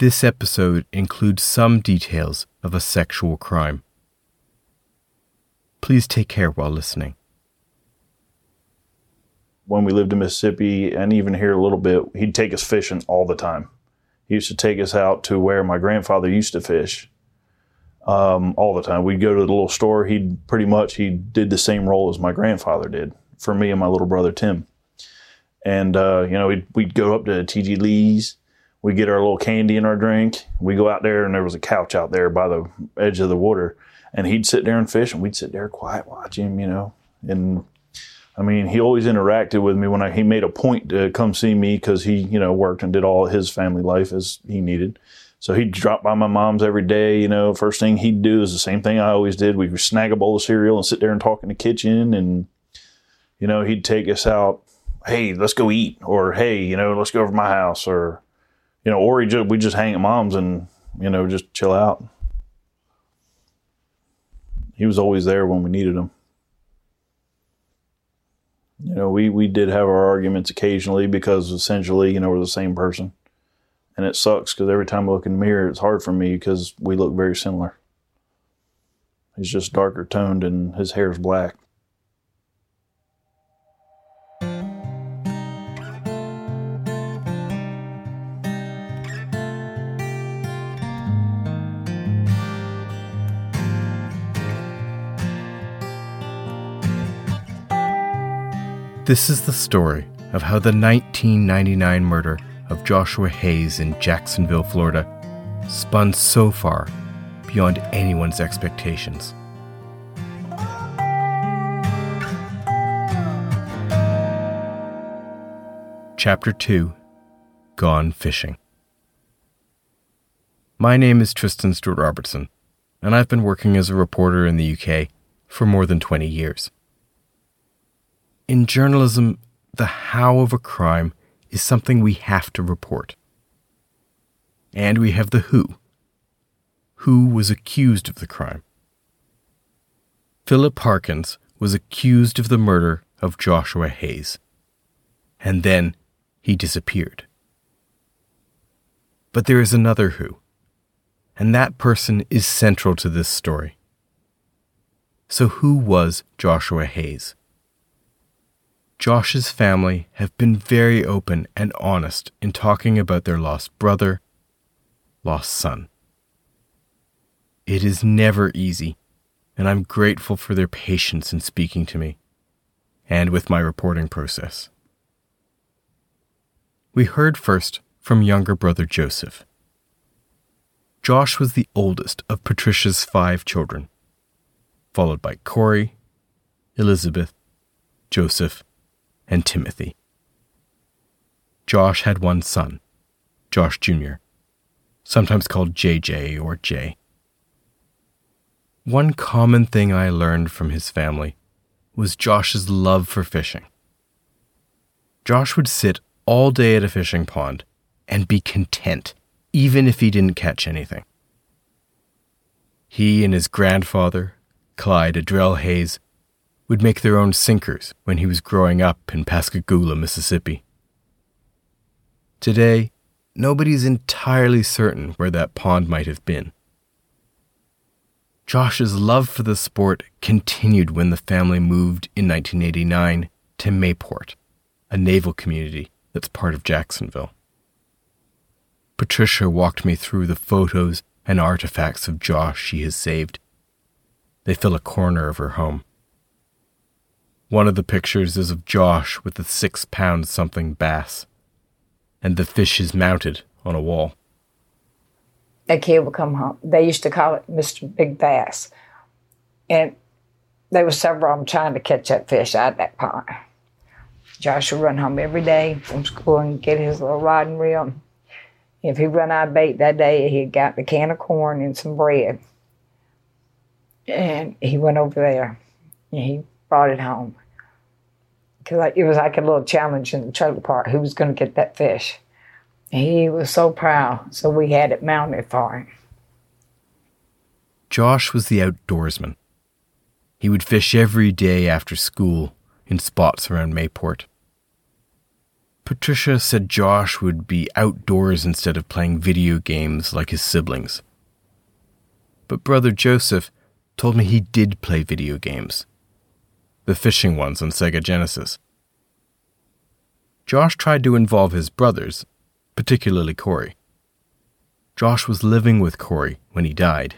[0.00, 3.82] This episode includes some details of a sexual crime.
[5.82, 7.16] Please take care while listening.
[9.66, 13.04] When we lived in Mississippi and even here a little bit, he'd take us fishing
[13.08, 13.68] all the time.
[14.26, 17.10] He used to take us out to where my grandfather used to fish
[18.06, 19.04] um, all the time.
[19.04, 20.06] We'd go to the little store.
[20.06, 23.78] He pretty much he did the same role as my grandfather did for me and
[23.78, 24.66] my little brother Tim.
[25.62, 28.38] And uh, you know, we'd, we'd go up to TG Lee's
[28.82, 30.46] we get our little candy and our drink.
[30.60, 33.28] We go out there, and there was a couch out there by the edge of
[33.28, 33.76] the water,
[34.14, 36.92] and he'd sit there and fish, and we'd sit there quiet watch him, you know.
[37.26, 37.64] And
[38.36, 41.34] I mean, he always interacted with me when I, he made a point to come
[41.34, 44.60] see me because he, you know, worked and did all his family life as he
[44.60, 44.98] needed.
[45.40, 47.20] So he'd drop by my mom's every day.
[47.20, 49.56] You know, first thing he'd do is the same thing I always did.
[49.56, 52.46] We'd snag a bowl of cereal and sit there and talk in the kitchen, and
[53.38, 54.62] you know, he'd take us out.
[55.06, 58.22] Hey, let's go eat, or hey, you know, let's go over my house, or
[58.84, 60.66] you know, or just, we just hang at mom's and,
[61.00, 62.04] you know, just chill out.
[64.74, 66.10] He was always there when we needed him.
[68.82, 72.46] You know, we, we did have our arguments occasionally because essentially, you know, we're the
[72.46, 73.12] same person.
[73.96, 76.32] And it sucks because every time I look in the mirror, it's hard for me
[76.32, 77.76] because we look very similar.
[79.36, 81.56] He's just darker toned and his hair is black.
[99.10, 105.04] This is the story of how the 1999 murder of Joshua Hayes in Jacksonville, Florida,
[105.68, 106.86] spun so far
[107.48, 109.34] beyond anyone's expectations.
[116.16, 116.92] Chapter 2
[117.74, 118.58] Gone Fishing.
[120.78, 122.48] My name is Tristan Stewart Robertson,
[123.02, 125.08] and I've been working as a reporter in the UK
[125.48, 126.70] for more than 20 years.
[128.50, 129.38] In journalism,
[129.76, 131.14] the how of a crime
[131.50, 133.14] is something we have to report.
[134.74, 135.76] And we have the who.
[137.06, 138.64] Who was accused of the crime?
[140.48, 144.40] Philip Harkins was accused of the murder of Joshua Hayes.
[145.38, 145.94] And then
[146.42, 147.26] he disappeared.
[149.30, 150.38] But there is another who,
[151.38, 153.76] and that person is central to this story.
[155.28, 157.36] So, who was Joshua Hayes?
[159.00, 164.20] Josh's family have been very open and honest in talking about their lost brother,
[165.24, 165.88] lost son.
[167.66, 168.98] It is never easy,
[169.56, 172.18] and I'm grateful for their patience in speaking to me
[173.08, 174.68] and with my reporting process.
[176.92, 179.46] We heard first from younger brother Joseph.
[181.02, 183.88] Josh was the oldest of Patricia's five children,
[184.92, 185.96] followed by Corey,
[186.76, 187.32] Elizabeth,
[188.10, 188.62] Joseph,
[189.30, 189.96] and Timothy.
[191.66, 192.80] Josh had one son,
[193.50, 194.14] Josh Jr.,
[195.04, 196.96] sometimes called JJ or Jay.
[198.84, 201.36] One common thing I learned from his family
[201.94, 203.66] was Josh's love for fishing.
[205.24, 207.64] Josh would sit all day at a fishing pond
[208.08, 209.14] and be content,
[209.52, 211.04] even if he didn't catch anything.
[212.88, 214.34] He and his grandfather,
[214.76, 216.00] Clyde Adrell Hayes,
[216.70, 220.62] would make their own sinkers when he was growing up in Pascagoula, Mississippi.
[222.38, 222.92] Today,
[223.34, 226.52] nobody's entirely certain where that pond might have been.
[228.46, 233.28] Josh's love for the sport continued when the family moved in 1989
[233.58, 234.36] to Mayport,
[234.92, 237.32] a naval community that's part of Jacksonville.
[238.96, 243.40] Patricia walked me through the photos and artifacts of Josh she has saved.
[244.44, 245.82] They fill a corner of her home.
[247.50, 251.26] One of the pictures is of Josh with a six pound something bass,
[252.22, 254.14] and the fish is mounted on a wall.
[255.68, 256.58] A kid would come home.
[256.62, 257.92] They used to call it Mr.
[257.92, 258.70] Big Bass.
[259.68, 259.96] And
[260.70, 263.26] there were several of them trying to catch that fish out of that pond.
[264.38, 267.92] Josh would run home every day from school and get his little rod and reel.
[268.84, 271.76] If he run out of bait that day, he'd got a can of corn and
[271.76, 272.38] some bread.
[274.06, 275.58] And he went over there
[276.12, 277.34] and he brought it home
[278.70, 280.88] because it was like a little challenge in the trailer park.
[280.88, 282.18] Who was going to get that fish?
[282.90, 285.88] He was so proud, so we had it mounted for him.
[287.88, 289.36] Josh was the outdoorsman.
[290.38, 292.54] He would fish every day after school
[292.86, 294.24] in spots around Mayport.
[295.84, 301.02] Patricia said Josh would be outdoors instead of playing video games like his siblings.
[302.46, 303.50] But brother Joseph
[303.96, 305.86] told me he did play video games,
[306.90, 308.58] the fishing ones on Sega Genesis.
[310.44, 312.26] Josh tried to involve his brothers,
[312.74, 313.76] particularly Corey.
[314.96, 317.14] Josh was living with Corey when he died.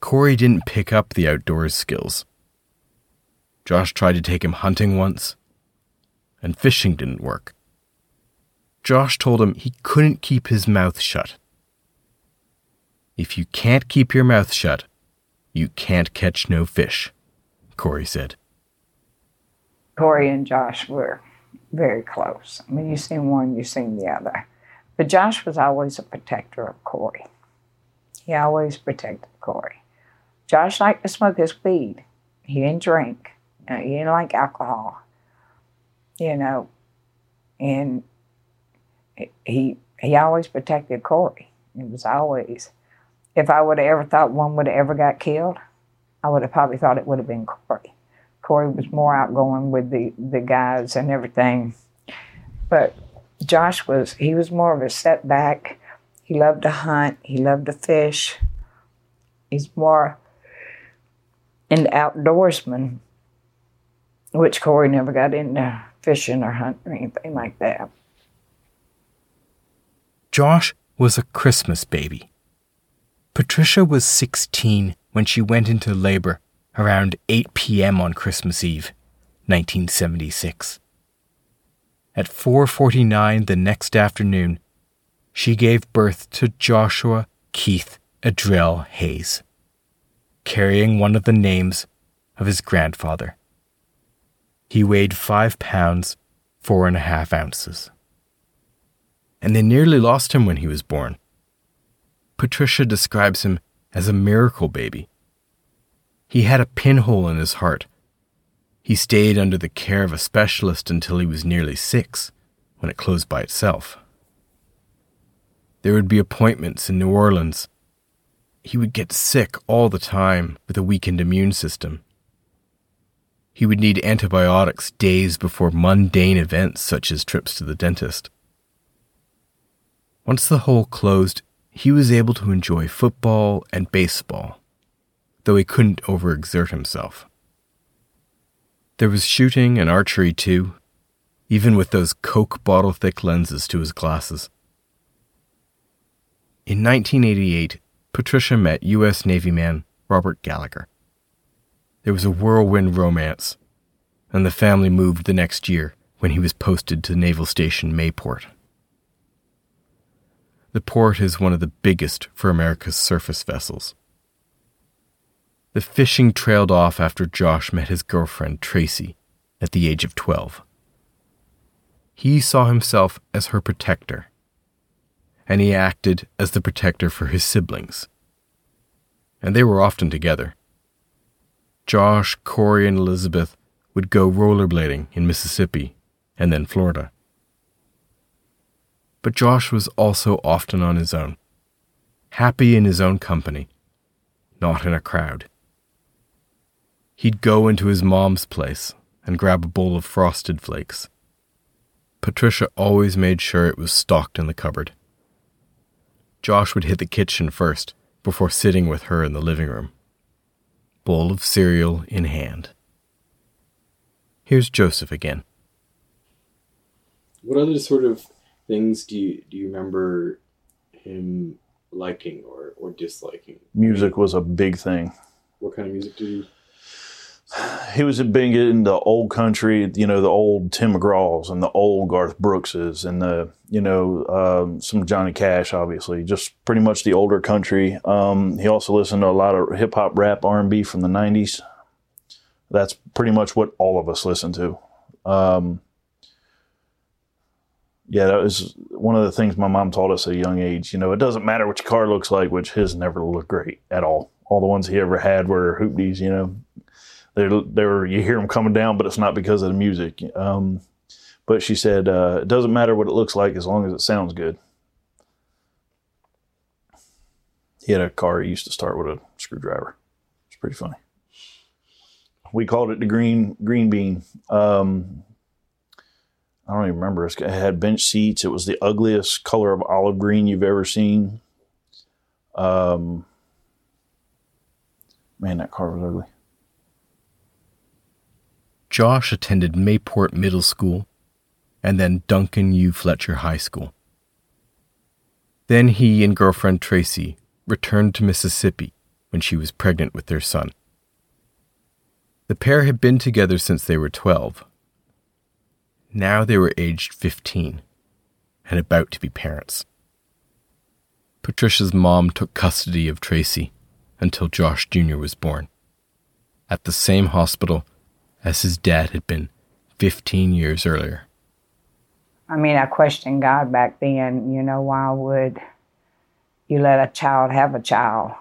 [0.00, 2.26] Corey didn't pick up the outdoors skills.
[3.64, 5.36] Josh tried to take him hunting once,
[6.42, 7.54] and fishing didn't work.
[8.84, 11.38] Josh told him he couldn't keep his mouth shut.
[13.16, 14.84] If you can't keep your mouth shut,
[15.54, 17.10] you can't catch no fish,
[17.82, 18.36] Corey said.
[19.98, 21.20] Corey and Josh were
[21.72, 22.62] very close.
[22.68, 24.46] I mean, you seen one, you seen the other.
[24.96, 27.26] But Josh was always a protector of Corey.
[28.24, 29.82] He always protected Corey.
[30.46, 32.04] Josh liked to smoke his weed.
[32.42, 33.32] He didn't drink.
[33.68, 35.02] Uh, he didn't like alcohol.
[36.20, 36.68] You know,
[37.58, 38.04] and
[39.44, 41.50] he he always protected Corey.
[41.76, 42.70] It was always.
[43.34, 45.58] If I would have ever thought one would have ever got killed,
[46.22, 47.94] I would have probably thought it would have been Corey.
[48.42, 51.74] Corey was more outgoing with the, the guys and everything.
[52.68, 52.96] But
[53.44, 55.78] Josh was he was more of a setback.
[56.22, 57.18] He loved to hunt.
[57.22, 58.38] He loved to fish.
[59.50, 60.18] He's more
[61.70, 62.98] an outdoorsman,
[64.32, 67.90] which Corey never got into fishing or hunting or anything like that.
[70.30, 72.30] Josh was a Christmas baby.
[73.34, 76.40] Patricia was 16 when she went into labor
[76.76, 78.00] around 8 p.m.
[78.00, 78.92] on Christmas Eve,
[79.46, 80.80] 1976.
[82.14, 84.58] At 4:49 the next afternoon,
[85.32, 89.42] she gave birth to Joshua Keith Adrell Hayes
[90.44, 91.86] carrying one of the names
[92.38, 93.36] of his grandfather.
[94.68, 96.16] He weighed five pounds,
[96.60, 97.90] four and a half ounces.
[99.40, 101.18] And they nearly lost him when he was born.
[102.36, 103.60] Patricia describes him
[103.94, 105.08] as a miracle baby.
[106.28, 107.86] He had a pinhole in his heart.
[108.82, 112.32] He stayed under the care of a specialist until he was nearly six,
[112.78, 113.98] when it closed by itself.
[115.82, 117.68] There would be appointments in New Orleans
[118.64, 122.04] he would get sick all the time with a weakened immune system.
[123.52, 128.30] He would need antibiotics days before mundane events such as trips to the dentist.
[130.24, 131.42] Once the hole closed,
[131.74, 134.60] he was able to enjoy football and baseball,
[135.44, 137.26] though he couldn't overexert himself.
[138.98, 140.74] There was shooting and archery too,
[141.48, 144.50] even with those Coke bottle thick lenses to his glasses.
[146.66, 147.80] In 1988,
[148.12, 149.24] Patricia met U.S.
[149.24, 150.88] Navy man Robert Gallagher.
[152.02, 153.56] There was a whirlwind romance,
[154.30, 158.44] and the family moved the next year when he was posted to Naval Station Mayport.
[160.72, 163.94] The port is one of the biggest for America's surface vessels.
[165.74, 169.16] The fishing trailed off after Josh met his girlfriend, Tracy,
[169.60, 170.62] at the age of 12.
[172.14, 174.26] He saw himself as her protector
[175.46, 178.08] and he acted as the protector for his siblings.
[179.42, 180.54] And they were often together.
[181.86, 183.56] Josh, Corey, and Elizabeth
[183.94, 185.96] would go rollerblading in Mississippi
[186.38, 187.10] and then Florida.
[189.22, 191.36] But Josh was also often on his own,
[192.30, 193.68] happy in his own company,
[194.60, 195.48] not in a crowd.
[197.14, 198.94] He'd go into his mom's place
[199.24, 201.08] and grab a bowl of frosted flakes.
[202.20, 204.92] Patricia always made sure it was stocked in the cupboard.
[206.42, 207.94] Josh would hit the kitchen first
[208.24, 209.92] before sitting with her in the living room,
[211.04, 212.70] bowl of cereal in hand.
[214.44, 215.44] Here's Joseph again.
[217.42, 218.26] What other sort of
[218.72, 220.40] things do you do you remember
[220.92, 221.58] him
[221.90, 223.58] liking or, or disliking?
[223.74, 225.12] Music was a big thing.
[225.58, 226.48] What kind of music did he
[227.94, 231.70] he was a big into old country, you know, the old Tim McGraws and the
[231.72, 237.04] old Garth Brookses and the, you know, um, some Johnny Cash, obviously, just pretty much
[237.04, 237.98] the older country.
[238.06, 241.00] Um, he also listened to a lot of hip hop, rap, R and B from
[241.02, 241.60] the '90s.
[242.70, 244.78] That's pretty much what all of us listened to.
[245.26, 245.82] Um,
[248.12, 250.92] yeah, that was one of the things my mom taught us at a young age.
[250.92, 253.80] You know, it doesn't matter what your car looks like, which his never looked great
[253.90, 254.30] at all.
[254.44, 256.54] All the ones he ever had were hoopties, you know,
[257.34, 260.22] they're, they're, you hear them coming down, but it's not because of the music.
[260.36, 260.82] Um,
[261.46, 264.02] but she said, uh, it doesn't matter what it looks like as long as it
[264.02, 264.58] sounds good.
[267.82, 269.96] He had a car he used to start with a screwdriver.
[270.48, 270.96] It's pretty funny.
[272.52, 274.22] We called it the green green bean.
[274.50, 275.24] Um,
[276.68, 277.26] I don't even remember.
[277.26, 278.44] It had bench seats.
[278.44, 281.40] It was the ugliest color of olive green you've ever seen.
[282.54, 283.26] Um,
[285.40, 286.26] man, that car was ugly.
[288.90, 291.06] Josh attended Mayport Middle School
[291.82, 292.92] and then Duncan U.
[292.92, 293.94] Fletcher High School.
[295.66, 298.92] Then he and girlfriend Tracy returned to Mississippi
[299.30, 300.72] when she was pregnant with their son.
[302.48, 304.64] The pair had been together since they were 12.
[306.14, 307.80] Now they were aged 15
[308.70, 309.86] and about to be parents.
[311.42, 313.72] Patricia's mom took custody of Tracy
[314.20, 315.16] until Josh Jr.
[315.16, 315.68] was born,
[316.68, 317.84] at the same hospital
[318.44, 319.48] as his dad had been
[319.98, 321.22] 15 years earlier.
[322.48, 325.58] I mean, I questioned God back then, you know, why would
[326.68, 328.32] you let a child have a child?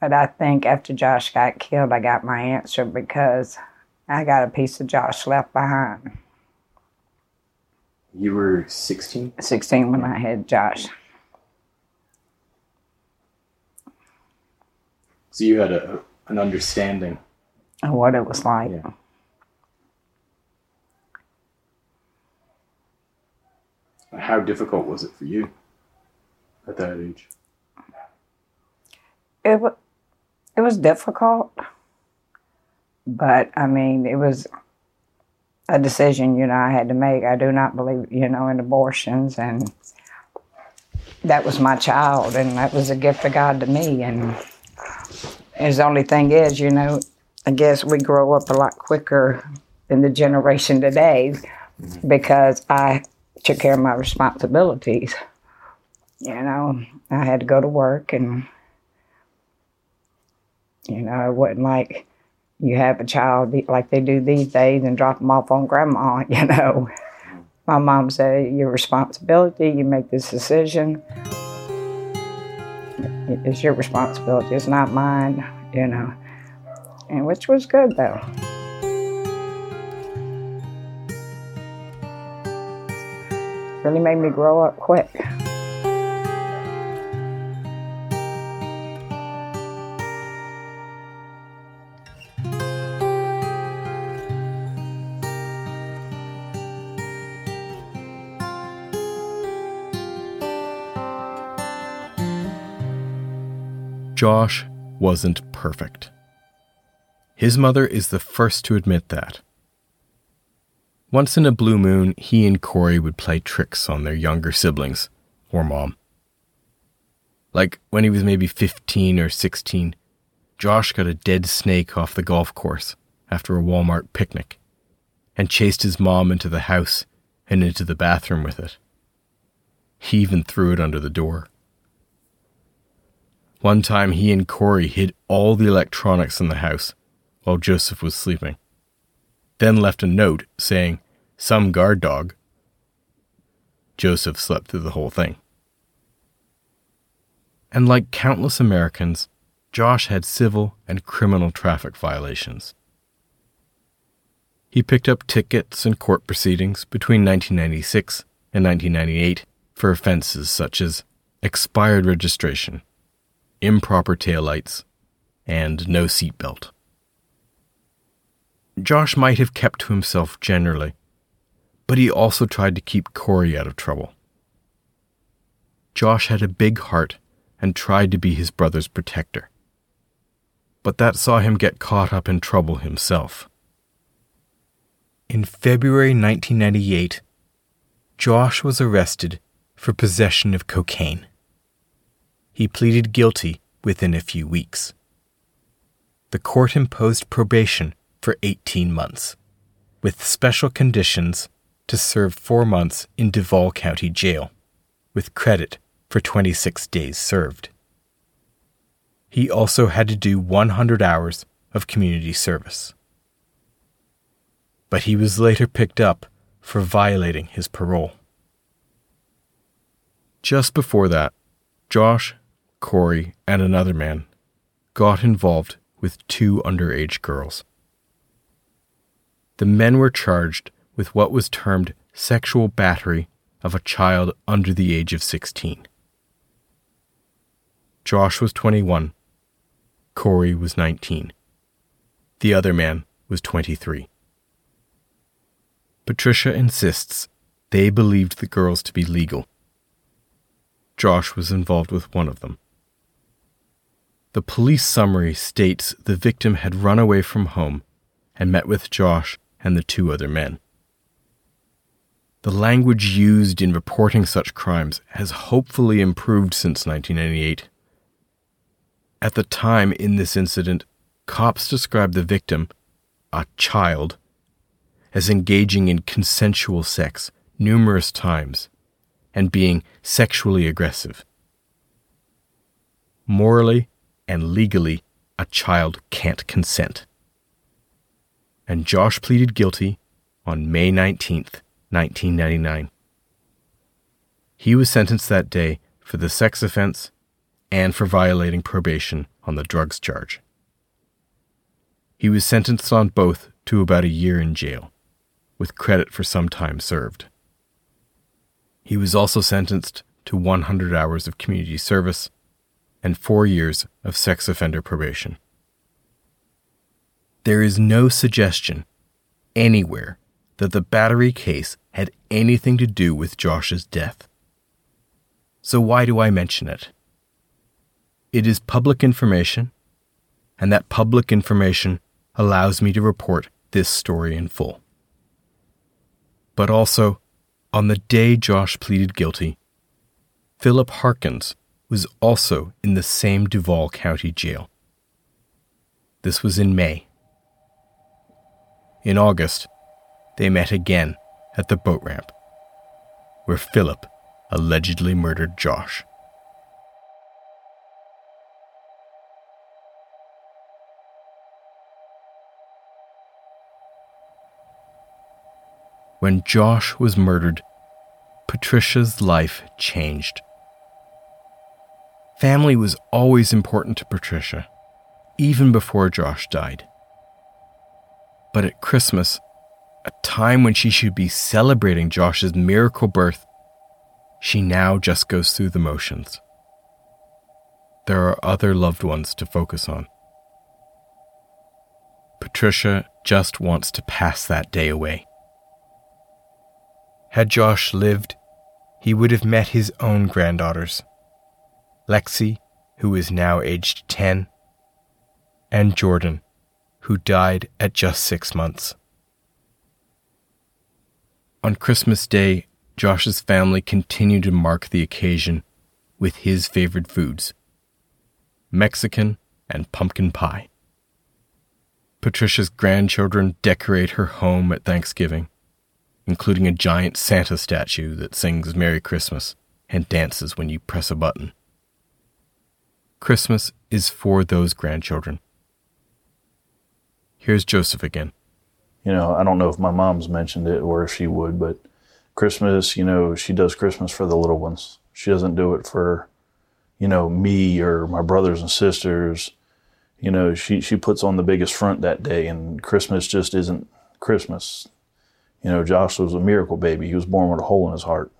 [0.00, 3.58] But I think after Josh got killed, I got my answer because
[4.08, 6.18] I got a piece of Josh left behind.
[8.14, 9.34] You were 16?
[9.38, 10.86] 16 when I had Josh.
[15.30, 17.18] So you had a, an understanding
[17.82, 18.70] of what it was like.
[18.70, 18.90] Yeah.
[24.18, 25.50] How difficult was it for you
[26.66, 27.28] at that age?
[29.44, 29.74] It was,
[30.56, 31.52] it was difficult,
[33.08, 34.46] but I mean, it was
[35.68, 37.24] a decision, you know, I had to make.
[37.24, 39.72] I do not believe, you know, in abortions, and
[41.24, 44.02] that was my child, and that was a gift of God to me.
[44.02, 44.36] And
[45.58, 47.00] the only thing is, you know,
[47.46, 49.42] I guess we grow up a lot quicker
[49.88, 51.34] than the generation today
[52.06, 53.04] because I
[53.42, 55.14] took care of my responsibilities.
[56.20, 58.46] You know, I had to go to work and,
[60.88, 62.06] you know, it wasn't like
[62.60, 66.24] you have a child like they do these days and drop them off on grandma,
[66.28, 66.88] you know.
[67.66, 71.02] My mom said, your responsibility, you make this decision.
[73.44, 76.14] It's your responsibility, it's not mine, you know.
[77.10, 78.20] And which was good though.
[83.84, 85.08] really made me grow up quick.
[104.18, 104.66] Josh
[104.98, 106.10] wasn't perfect.
[107.36, 109.42] His mother is the first to admit that.
[111.12, 115.08] Once in a blue moon, he and Corey would play tricks on their younger siblings,
[115.52, 115.96] or mom.
[117.52, 119.94] Like when he was maybe 15 or 16,
[120.58, 122.96] Josh got a dead snake off the golf course
[123.30, 124.58] after a Walmart picnic
[125.36, 127.06] and chased his mom into the house
[127.48, 128.78] and into the bathroom with it.
[129.96, 131.46] He even threw it under the door.
[133.60, 136.94] One time, he and Corey hid all the electronics in the house
[137.42, 138.56] while Joseph was sleeping
[139.58, 141.00] then left a note saying,
[141.36, 142.34] Some guard dog.
[143.96, 145.36] Joseph slept through the whole thing.
[147.70, 149.28] And like countless Americans,
[149.72, 152.74] Josh had civil and criminal traffic violations.
[154.70, 161.04] He picked up tickets and court proceedings between 1996 and 1998 for offenses such as
[161.42, 162.82] expired registration,
[163.60, 164.84] improper taillights,
[165.46, 166.70] and no seatbelt.
[168.82, 170.94] Josh might have kept to himself generally,
[171.86, 174.12] but he also tried to keep Corey out of trouble.
[175.94, 177.18] Josh had a big heart
[177.60, 179.50] and tried to be his brother's protector.
[180.82, 183.48] But that saw him get caught up in trouble himself.
[185.28, 187.20] In February 1998,
[188.16, 189.40] Josh was arrested
[189.76, 191.26] for possession of cocaine.
[192.58, 194.92] He pleaded guilty within a few weeks.
[196.32, 199.36] The court imposed probation for 18 months,
[200.02, 201.48] with special conditions
[201.86, 204.50] to serve four months in Duval County Jail,
[205.14, 205.78] with credit
[206.10, 207.68] for 26 days served.
[209.30, 212.92] He also had to do 100 hours of community service.
[214.90, 216.26] But he was later picked up
[216.60, 218.14] for violating his parole.
[220.42, 221.32] Just before that,
[221.88, 222.34] Josh,
[222.80, 224.26] Corey, and another man
[224.94, 227.64] got involved with two underage girls
[229.58, 233.28] the men were charged with what was termed sexual battery
[233.62, 235.86] of a child under the age of 16.
[238.04, 239.12] Josh was 21.
[240.14, 241.32] Corey was 19.
[242.40, 244.08] The other man was 23.
[246.06, 247.28] Patricia insists
[247.70, 249.46] they believed the girls to be legal.
[250.96, 252.58] Josh was involved with one of them.
[254.38, 257.82] The police summary states the victim had run away from home
[258.36, 260.60] and met with Josh and the two other men.
[262.42, 267.68] The language used in reporting such crimes has hopefully improved since 1998.
[269.20, 270.84] At the time in this incident,
[271.26, 272.68] cops described the victim,
[273.32, 274.18] a child,
[275.12, 278.68] as engaging in consensual sex numerous times
[279.34, 281.24] and being sexually aggressive.
[283.26, 283.88] Morally
[284.28, 285.02] and legally,
[285.38, 287.06] a child can't consent.
[288.68, 289.98] And Josh pleaded guilty
[290.44, 292.90] on May 19th, 1999.
[294.56, 297.10] He was sentenced that day for the sex offense
[297.70, 300.40] and for violating probation on the drugs charge.
[302.18, 304.90] He was sentenced on both to about a year in jail,
[305.56, 307.26] with credit for some time served.
[308.82, 312.30] He was also sentenced to 100 hours of community service
[313.02, 315.38] and four years of sex offender probation.
[317.44, 318.84] There is no suggestion
[319.54, 320.18] anywhere
[320.58, 324.28] that the battery case had anything to do with Josh's death.
[325.62, 326.90] So, why do I mention it?
[328.32, 329.70] It is public information,
[330.58, 332.00] and that public information
[332.34, 334.80] allows me to report this story in full.
[336.56, 337.20] But also,
[337.72, 339.58] on the day Josh pleaded guilty,
[340.58, 341.54] Philip Harkins
[341.90, 344.68] was also in the same Duval County jail.
[346.22, 347.06] This was in May.
[349.04, 349.66] In August,
[350.36, 351.16] they met again
[351.56, 352.30] at the boat ramp,
[353.46, 354.04] where Philip
[354.50, 356.04] allegedly murdered Josh.
[366.20, 367.62] When Josh was murdered,
[368.48, 370.42] Patricia's life changed.
[372.38, 374.68] Family was always important to Patricia,
[375.38, 376.86] even before Josh died.
[378.54, 379.40] But at Christmas,
[380.06, 383.44] a time when she should be celebrating Josh's miracle birth,
[384.40, 386.40] she now just goes through the motions.
[388.06, 390.06] There are other loved ones to focus on.
[392.40, 395.26] Patricia just wants to pass that day away.
[397.30, 398.36] Had Josh lived,
[399.00, 401.02] he would have met his own granddaughters
[402.08, 402.56] Lexi,
[402.98, 404.46] who is now aged 10,
[405.70, 406.40] and Jordan,
[407.00, 408.94] who died at just six months.
[411.62, 412.66] On Christmas Day,
[412.96, 415.62] Josh's family continued to mark the occasion
[416.18, 417.52] with his favorite foods
[418.70, 419.38] Mexican
[419.70, 420.68] and pumpkin pie.
[422.20, 425.48] Patricia's grandchildren decorate her home at Thanksgiving,
[426.26, 429.54] including a giant Santa statue that sings Merry Christmas
[429.88, 431.52] and dances when you press a button.
[433.20, 435.40] Christmas is for those grandchildren.
[437.36, 438.32] Here's Joseph again.
[439.04, 441.78] You know, I don't know if my mom's mentioned it or if she would, but
[442.34, 444.98] Christmas, you know, she does Christmas for the little ones.
[445.12, 446.28] She doesn't do it for,
[446.98, 449.50] you know, me or my brothers and sisters.
[450.20, 453.88] You know, she, she puts on the biggest front that day, and Christmas just isn't
[454.20, 454.88] Christmas.
[455.62, 457.08] You know, Josh was a miracle baby.
[457.08, 458.30] He was born with a hole in his heart.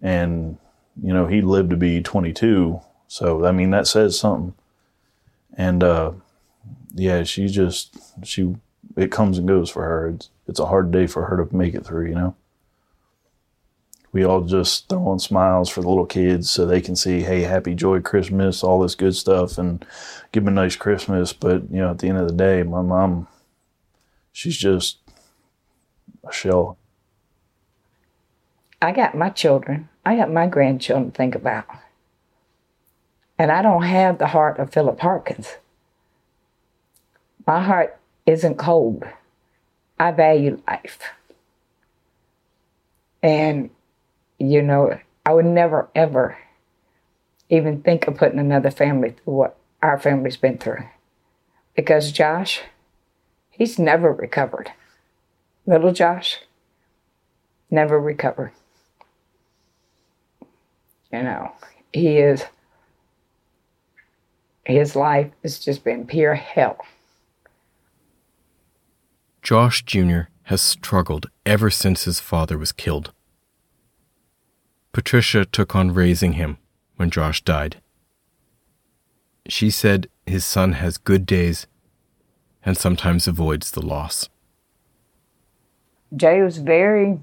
[0.00, 0.58] And,
[1.02, 2.80] you know, he lived to be 22
[3.12, 4.54] so I mean that says something.
[5.58, 6.12] And uh,
[6.94, 7.94] yeah, she just
[8.24, 8.56] she
[8.96, 10.08] it comes and goes for her.
[10.08, 12.34] It's it's a hard day for her to make it through, you know.
[14.12, 17.42] We all just throw on smiles for the little kids so they can see, hey,
[17.42, 19.84] happy joy Christmas, all this good stuff, and
[20.32, 21.34] give them a nice Christmas.
[21.34, 23.28] But you know, at the end of the day, my mom,
[24.32, 24.96] she's just
[26.26, 26.78] a shell.
[28.80, 29.90] I got my children.
[30.02, 31.66] I got my grandchildren to think about.
[33.42, 35.56] And I don't have the heart of Philip Harkins.
[37.44, 39.02] My heart isn't cold.
[39.98, 41.00] I value life.
[43.20, 43.70] And,
[44.38, 46.38] you know, I would never, ever
[47.48, 50.84] even think of putting another family through what our family's been through.
[51.74, 52.60] Because Josh,
[53.50, 54.70] he's never recovered.
[55.66, 56.38] Little Josh,
[57.72, 58.52] never recovered.
[61.12, 61.50] You know,
[61.92, 62.44] he is
[64.64, 66.78] his life has just been pure hell.
[69.42, 70.22] Josh Jr.
[70.44, 73.12] has struggled ever since his father was killed.
[74.92, 76.58] Patricia took on raising him
[76.96, 77.80] when Josh died.
[79.48, 81.66] She said his son has good days
[82.64, 84.28] and sometimes avoids the loss.
[86.14, 87.18] Jay was very,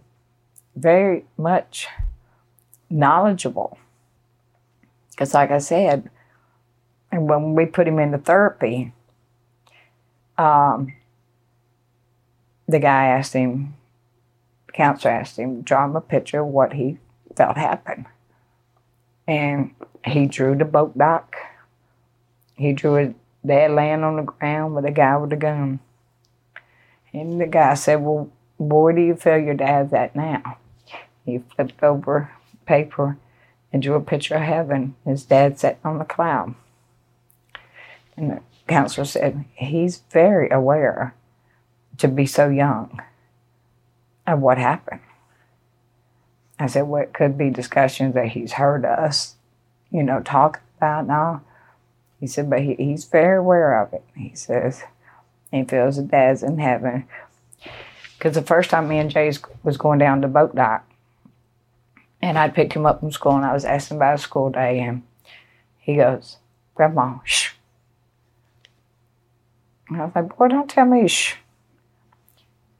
[0.75, 1.88] very much
[2.89, 3.78] knowledgeable.
[5.12, 6.10] Because, like I said,
[7.11, 8.93] and when we put him into therapy,
[10.37, 10.93] um,
[12.67, 13.75] the guy asked him,
[14.67, 16.97] the counselor asked him draw him a picture of what he
[17.35, 18.05] felt happened.
[19.27, 19.73] And
[20.05, 21.35] he drew the boat dock.
[22.55, 23.13] He drew his
[23.45, 25.79] dad laying on the ground with a guy with a gun.
[27.13, 30.57] And the guy said, Well, where do you feel your dad's at now?
[31.25, 32.31] He flipped over
[32.65, 33.17] paper
[33.71, 34.95] and drew a picture of heaven.
[35.05, 36.55] His dad sitting on the cloud.
[38.19, 41.15] And the counselor said, He's very aware
[41.97, 43.01] to be so young
[44.27, 44.99] of what happened.
[46.60, 49.36] I said, Well, it could be discussions that he's heard us,
[49.89, 51.41] you know, talk about now.
[52.19, 54.03] He said, But he, he's very aware of it.
[54.15, 54.84] He says,
[55.49, 57.08] He feels his dad's in heaven.
[58.17, 59.32] Because the first time me and Jay
[59.63, 60.86] was going down to boat dock,
[62.21, 64.82] and I'd picked him up from school, and I was asking about his school day,
[64.82, 65.03] and
[65.77, 66.36] he goes,
[66.75, 67.51] Grandma, shh.
[69.89, 71.36] And I was like, Boy, don't tell me shh.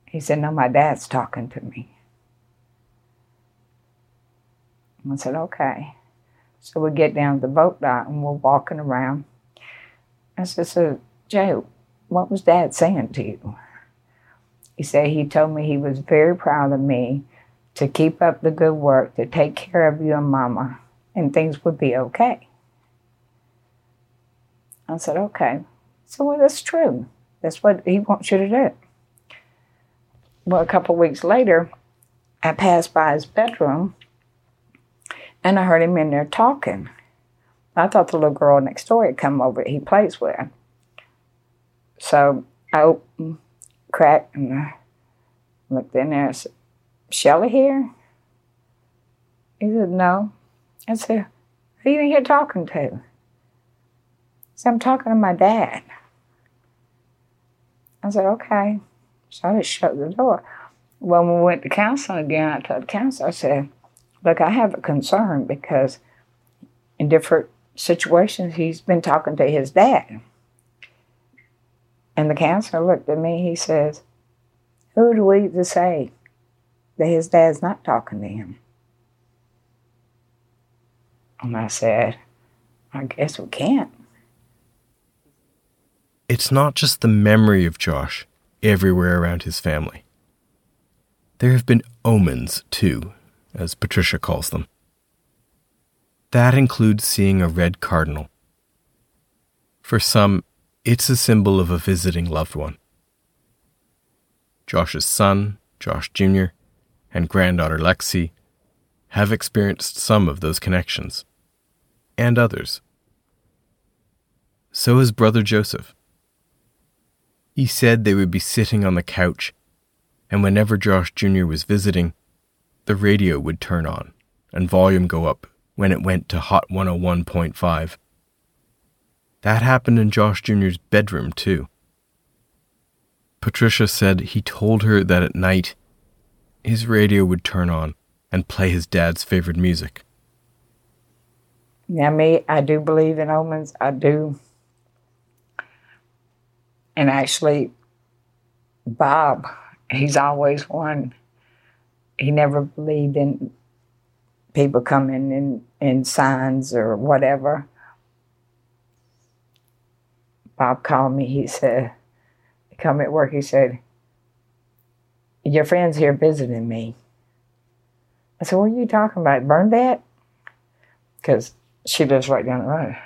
[0.06, 1.90] He said, No, my dad's talking to me.
[5.10, 5.96] I said, Okay.
[6.62, 9.24] So we get down to the boat dock and we're walking around.
[10.38, 11.54] I said, So, Jay,
[12.08, 13.56] what was dad saying to you?
[14.78, 17.24] He said he told me he was very proud of me
[17.76, 20.80] to keep up the good work, to take care of you and mama,
[21.16, 22.48] and things would be okay.
[24.88, 25.62] I said, Okay.
[26.10, 27.06] So, well, that's true.
[27.40, 28.72] That's what he wants you to do.
[30.44, 31.70] Well, a couple weeks later,
[32.42, 33.94] I passed by his bedroom
[35.44, 36.90] and I heard him in there talking.
[37.76, 40.36] I thought the little girl next door had come over he plays with.
[42.00, 42.44] So
[42.74, 43.38] I opened,
[43.92, 44.72] cracked, and
[45.70, 46.54] looked in there and said,
[47.12, 47.92] Shelly here?
[49.60, 50.32] He said, No.
[50.88, 51.28] I said,
[51.84, 52.82] Who are you in here talking to?
[52.82, 52.98] He
[54.56, 55.84] said, I'm talking to my dad.
[58.04, 58.80] I said, Okay.
[59.30, 60.44] So I just shut the door.
[61.00, 63.70] When we went to counseling again, I told the counselor, I said,
[64.24, 66.00] Look, I have a concern because
[66.98, 70.20] in different situations he's been talking to his dad.
[72.18, 74.02] And the counselor looked at me, he says,
[74.96, 76.12] Who do we to say
[76.98, 78.60] that his dad's not talking to him?
[81.42, 82.18] And I said,
[82.94, 83.92] I guess we can't.
[86.30, 88.28] It's not just the memory of Josh
[88.62, 90.04] everywhere around his family.
[91.40, 93.14] There have been omens, too,
[93.56, 94.68] as Patricia calls them.
[96.30, 98.30] That includes seeing a red cardinal.
[99.82, 100.44] For some,
[100.86, 102.78] it's a symbol of a visiting loved one.
[104.68, 106.54] Josh's son, Josh Jr.,
[107.12, 108.30] and granddaughter Lexi
[109.14, 111.26] have experienced some of those connections,
[112.20, 112.82] and others.
[114.72, 115.96] So has brother Joseph.
[117.56, 119.54] He said they would be sitting on the couch,
[120.30, 121.46] and whenever Josh Jr.
[121.46, 122.14] was visiting,
[122.86, 124.14] the radio would turn on
[124.52, 127.98] and volume go up when it went to Hot 101.5.
[129.42, 131.68] That happened in Josh Jr.'s bedroom, too.
[133.42, 135.76] Patricia said he told her that at night
[136.64, 137.96] his radio would turn on
[138.32, 140.04] and play his dad's favorite music.
[141.88, 143.74] Now, me, I do believe in omens.
[143.80, 144.40] I do.
[147.00, 147.72] And actually,
[148.86, 149.48] Bob,
[149.90, 151.14] he's always one.
[152.18, 153.54] He never believed in
[154.52, 157.70] people coming in, in signs or whatever.
[160.58, 161.26] Bob called me.
[161.26, 161.94] He said,
[162.78, 163.32] come at work.
[163.32, 163.80] He said,
[165.46, 166.96] Your friend's here visiting me.
[168.42, 169.48] I said, What are you talking about?
[169.48, 170.04] Bernadette?
[171.22, 171.54] Because
[171.86, 172.98] she lives right down the road.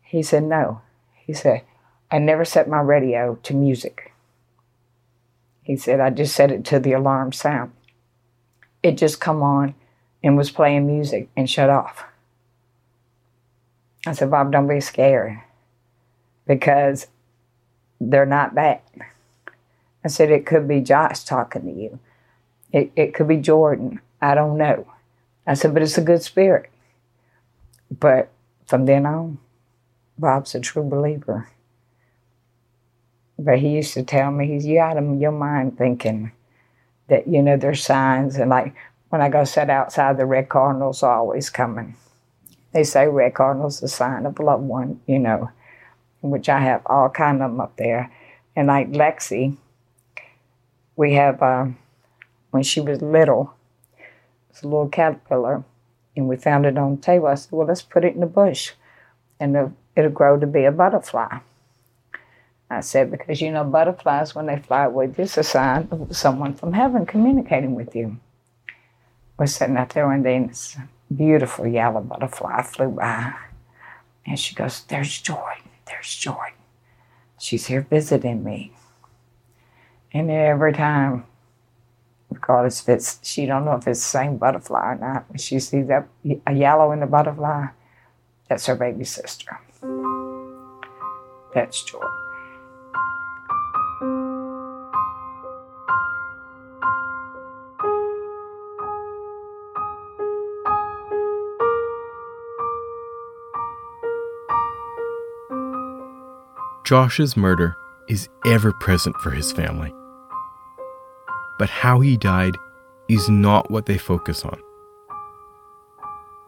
[0.00, 0.80] He said, No.
[1.26, 1.64] He said,
[2.10, 4.12] I never set my radio to music.
[5.62, 7.72] He said, I just set it to the alarm sound.
[8.82, 9.74] It just come on
[10.22, 12.04] and was playing music and shut off.
[14.06, 15.40] I said, Bob, don't be scared
[16.46, 17.06] because
[18.00, 18.82] they're not that.
[20.04, 21.98] I said, it could be Josh talking to you.
[22.72, 24.00] It, it could be Jordan.
[24.20, 24.86] I don't know.
[25.46, 26.70] I said, but it's a good spirit.
[27.90, 28.30] But
[28.66, 29.38] from then on,
[30.18, 31.48] Bob's a true believer.
[33.42, 36.32] But he used to tell me, he's, you of your mind thinking
[37.08, 38.36] that, you know, there's signs.
[38.36, 38.74] And like
[39.08, 41.96] when I go sit outside, the red cardinals are always coming.
[42.72, 45.50] They say red cardinals a sign of a loved one, you know,
[46.20, 48.12] which I have all kind of them up there.
[48.54, 49.56] And like Lexi,
[50.96, 51.68] we have uh,
[52.50, 53.54] when she was little.
[54.50, 55.64] it's a little caterpillar,
[56.14, 57.28] and we found it on the table.
[57.28, 58.72] I said, Well, let's put it in the bush,
[59.40, 61.38] and it'll, it'll grow to be a butterfly.
[62.70, 66.16] I said, Because you know, butterflies, when they fly away, this is a sign of
[66.16, 68.18] someone from heaven communicating with you.
[69.36, 70.76] We're sitting out there one day, and this
[71.14, 73.34] beautiful yellow butterfly flew by.
[74.24, 75.54] And she goes, There's joy,
[75.86, 76.52] there's joy.
[77.38, 78.72] She's here visiting me.
[80.12, 81.24] And every time,
[82.30, 85.58] regardless if it's, she don't know if it's the same butterfly or not, when she
[85.58, 86.06] sees that
[86.46, 87.66] a yellow in the butterfly,
[88.48, 89.58] that's her baby sister.
[91.54, 92.29] That's joy.
[106.90, 107.76] Josh's murder
[108.08, 109.94] is ever present for his family.
[111.56, 112.56] But how he died
[113.08, 114.60] is not what they focus on.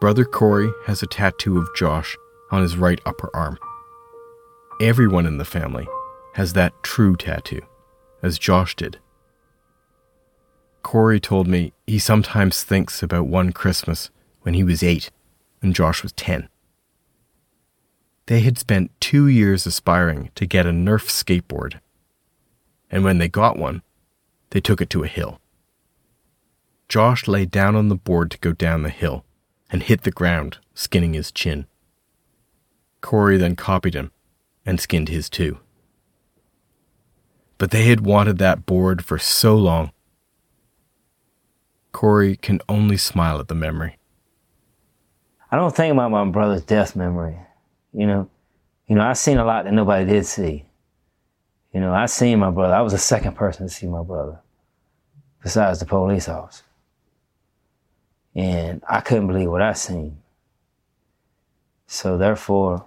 [0.01, 2.17] Brother Corey has a tattoo of Josh
[2.51, 3.57] on his right upper arm.
[4.81, 5.87] Everyone in the family
[6.33, 7.61] has that true tattoo,
[8.21, 8.99] as Josh did.
[10.81, 14.09] Corey told me he sometimes thinks about one Christmas
[14.41, 15.09] when he was eight
[15.61, 16.49] and Josh was 10.
[18.27, 21.79] They had spent two years aspiring to get a Nerf skateboard.
[22.89, 23.81] And when they got one,
[24.51, 25.41] they took it to a hill.
[26.87, 29.25] Josh lay down on the board to go down the hill
[29.69, 31.65] and hit the ground, skinning his chin.
[33.01, 34.11] Corey then copied him
[34.65, 35.59] and skinned his too.
[37.57, 39.91] But they had wanted that board for so long.
[41.91, 43.97] Corey can only smile at the memory.
[45.51, 47.37] I don't think about my brother's death memory.
[47.93, 48.29] You know,
[48.87, 50.65] you know, I seen a lot that nobody did see.
[51.73, 52.73] You know, I seen my brother.
[52.73, 54.39] I was the second person to see my brother,
[55.41, 56.63] besides the police officer.
[58.35, 60.17] And I couldn't believe what I seen.
[61.87, 62.85] So therefore,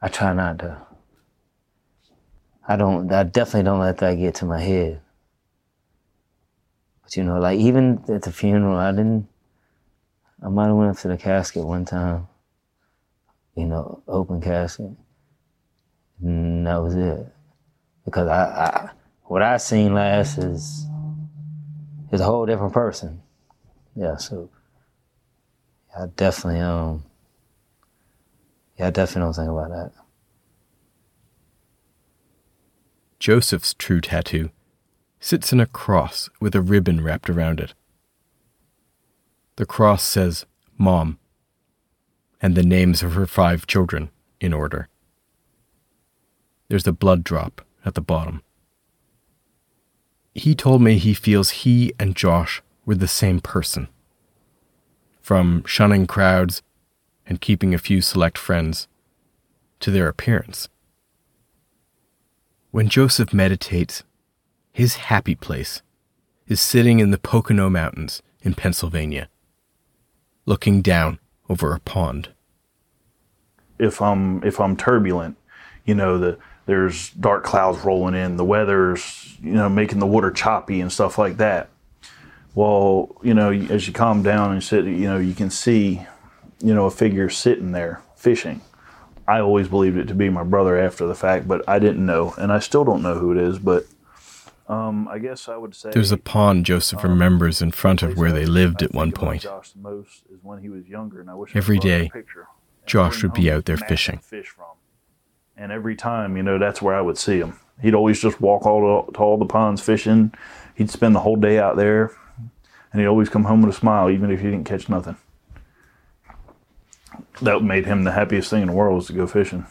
[0.00, 0.78] I try not to.
[2.66, 3.10] I don't.
[3.10, 5.00] I definitely don't let that get to my head.
[7.02, 9.28] But you know, like even at the funeral, I didn't.
[10.42, 12.28] I might have went up to the casket one time
[13.58, 14.92] you know, open casket.
[16.22, 17.26] And that was it.
[18.04, 18.90] Because I, I
[19.24, 20.86] what I seen last is
[22.12, 23.20] is a whole different person.
[23.96, 24.48] Yeah, so
[25.98, 27.04] I definitely um
[28.78, 29.92] yeah, I definitely don't think about that.
[33.18, 34.50] Joseph's true tattoo
[35.18, 37.74] sits in a cross with a ribbon wrapped around it.
[39.56, 40.46] The cross says,
[40.78, 41.18] Mom,
[42.40, 44.88] and the names of her five children in order.
[46.68, 48.42] There's a blood drop at the bottom.
[50.34, 53.88] He told me he feels he and Josh were the same person.
[55.20, 56.62] From shunning crowds
[57.26, 58.88] and keeping a few select friends
[59.80, 60.68] to their appearance.
[62.70, 64.04] When Joseph meditates,
[64.72, 65.82] his happy place
[66.46, 69.28] is sitting in the Pocono Mountains in Pennsylvania,
[70.46, 72.30] looking down over a pond.
[73.78, 75.36] If I'm if I'm turbulent,
[75.84, 80.30] you know the there's dark clouds rolling in, the weather's you know making the water
[80.30, 81.70] choppy and stuff like that.
[82.54, 86.02] Well, you know as you calm down and sit, you know you can see,
[86.62, 88.60] you know a figure sitting there fishing.
[89.28, 92.34] I always believed it to be my brother after the fact, but I didn't know,
[92.38, 93.58] and I still don't know who it is.
[93.58, 93.86] But
[94.68, 98.18] um, I guess I would say there's a pond Joseph um, remembers in front of
[98.18, 99.46] where they lived at one point.
[101.54, 102.10] Every day,
[102.84, 104.20] Josh would be out there fishing.
[105.56, 107.58] And every time, you know, that's where I would see him.
[107.80, 110.32] He'd always just walk all to, to all the ponds fishing.
[110.74, 112.12] He'd spend the whole day out there,
[112.92, 115.16] and he'd always come home with a smile, even if he didn't catch nothing.
[117.40, 119.66] That made him the happiest thing in the world was to go fishing.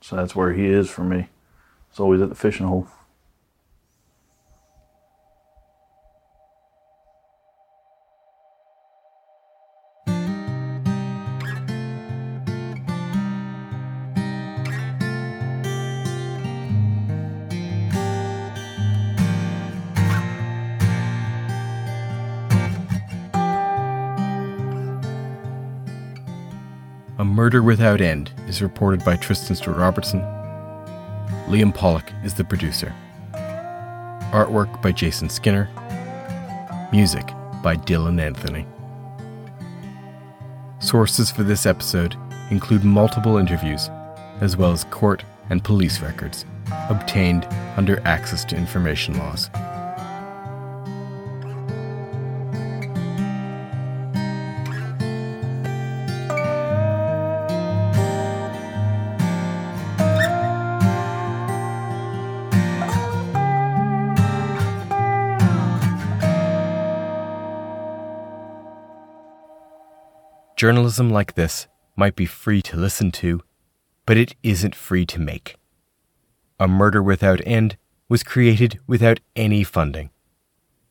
[0.00, 1.28] So that's where he is for me.
[1.90, 2.88] It's always at the fishing hole.
[27.52, 30.22] Murder Without End is reported by Tristan Stewart Robertson.
[31.48, 32.94] Liam Pollock is the producer.
[34.32, 35.68] Artwork by Jason Skinner.
[36.92, 37.26] Music
[37.62, 38.66] by Dylan Anthony.
[40.80, 42.16] Sources for this episode
[42.50, 43.90] include multiple interviews,
[44.40, 46.46] as well as court and police records
[46.88, 47.44] obtained
[47.76, 49.50] under access to information laws.
[70.62, 73.40] Journalism like this might be free to listen to,
[74.06, 75.56] but it isn't free to make.
[76.60, 77.76] A Murder Without End
[78.08, 80.10] was created without any funding.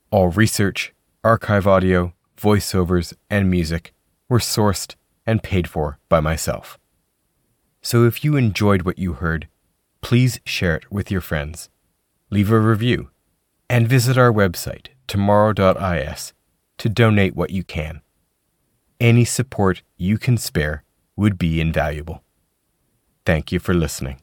[0.09, 3.93] All research, archive audio, voiceovers, and music
[4.27, 6.77] were sourced and paid for by myself.
[7.81, 9.47] So if you enjoyed what you heard,
[10.01, 11.69] please share it with your friends,
[12.29, 13.09] leave a review,
[13.69, 16.33] and visit our website, tomorrow.is,
[16.77, 18.01] to donate what you can.
[19.01, 20.83] Any support you can spare
[21.15, 22.23] would be invaluable.
[23.25, 24.21] Thank you for listening.